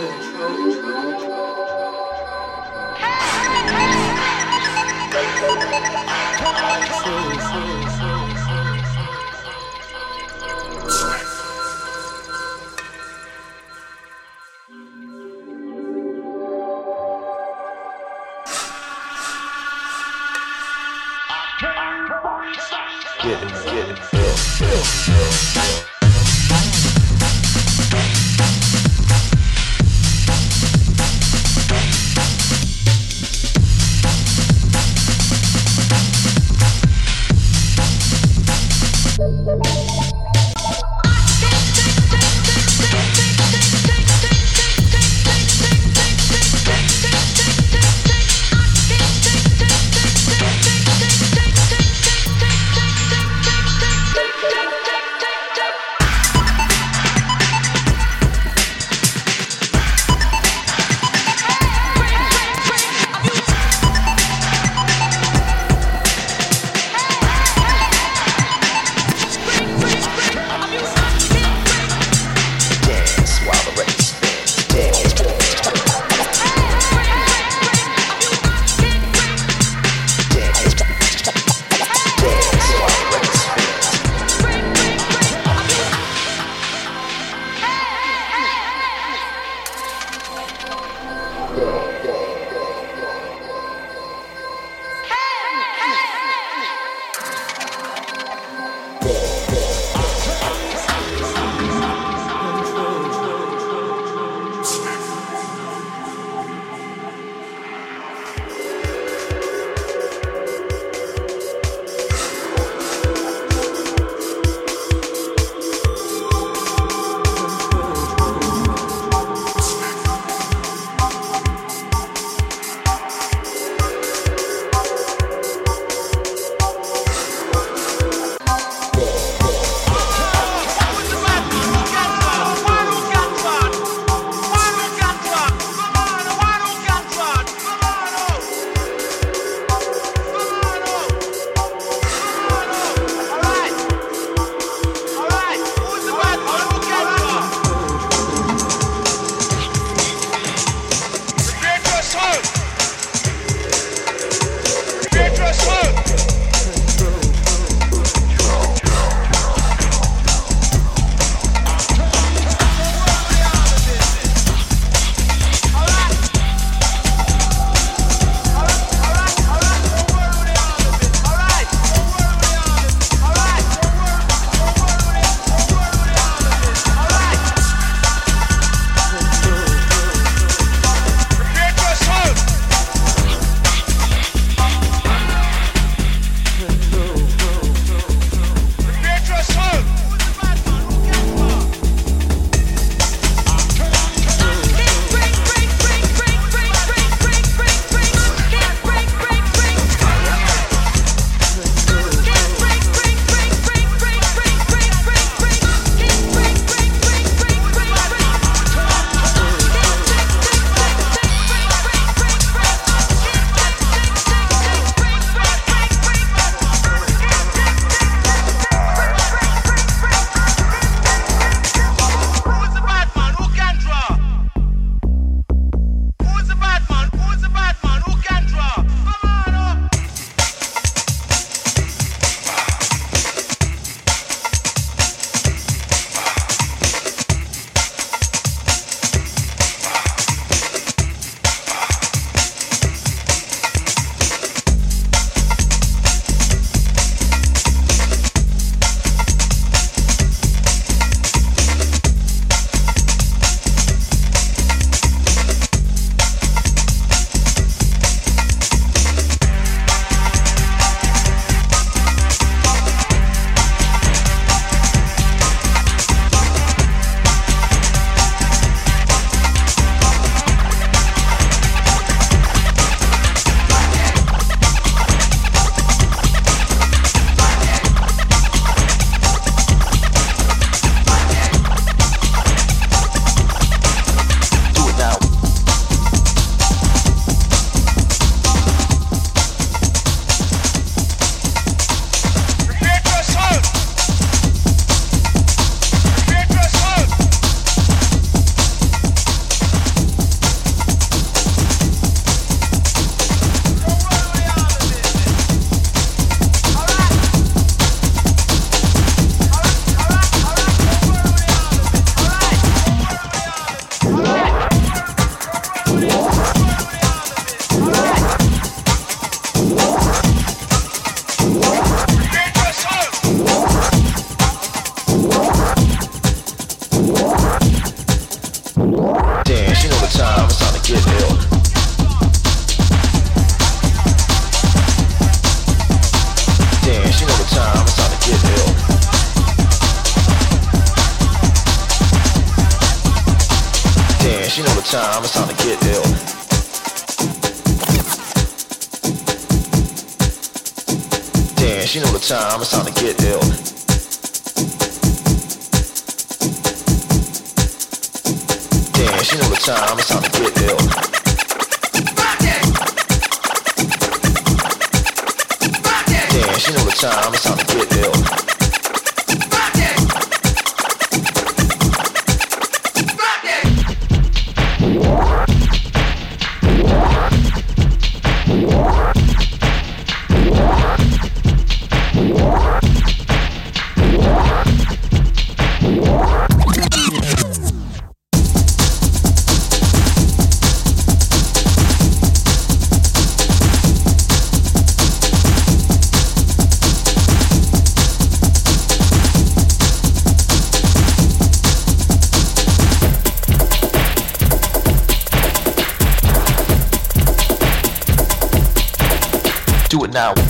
Thank 0.00 0.22
you. 6.08 6.17
Damn, 351.88 351.94
she 351.94 352.00
know 352.00 352.12
the 352.12 352.18
time, 352.18 352.60
it's 352.60 352.70
time 352.70 352.84
to 352.84 352.92
get 352.92 353.18
ill. 353.24 353.40
Damn, 358.92 359.24
she 359.24 359.36
know 359.38 359.48
the 359.48 359.56
time, 359.56 359.98
it's 359.98 360.08
time 360.08 360.22
to 360.22 360.30
get 360.30 360.58
ill. 360.64 360.76
Damn, 366.28 366.58
she 366.58 366.72
know 366.72 366.84
the 366.84 366.92
time, 367.00 367.32
it's 367.32 367.42
time 367.44 367.56
to 367.56 367.64
get 367.64 367.96
ill. 367.96 368.47
Now. 410.18 410.47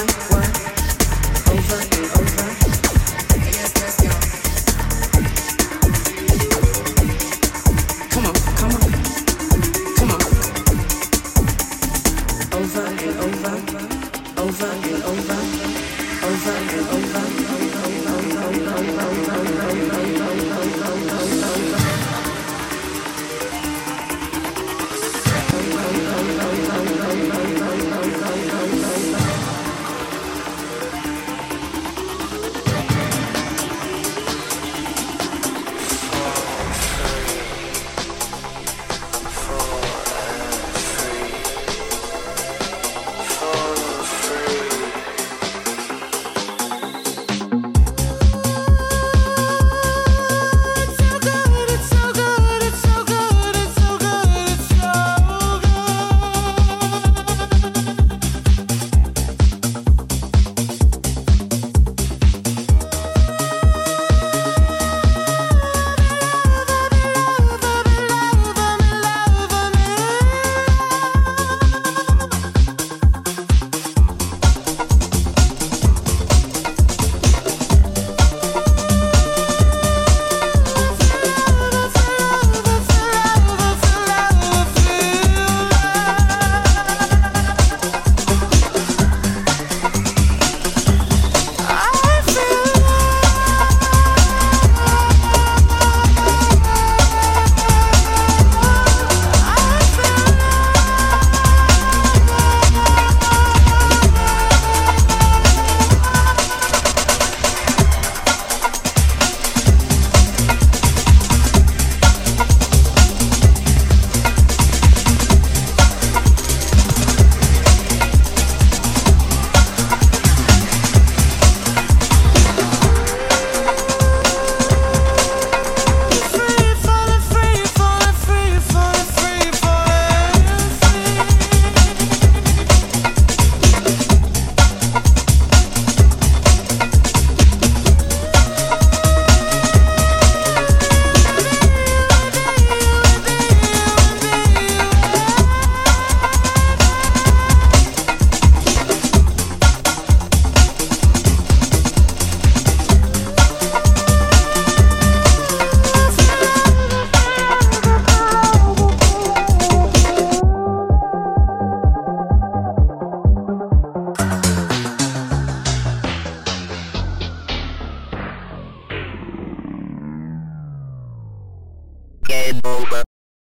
Game 0.00 0.39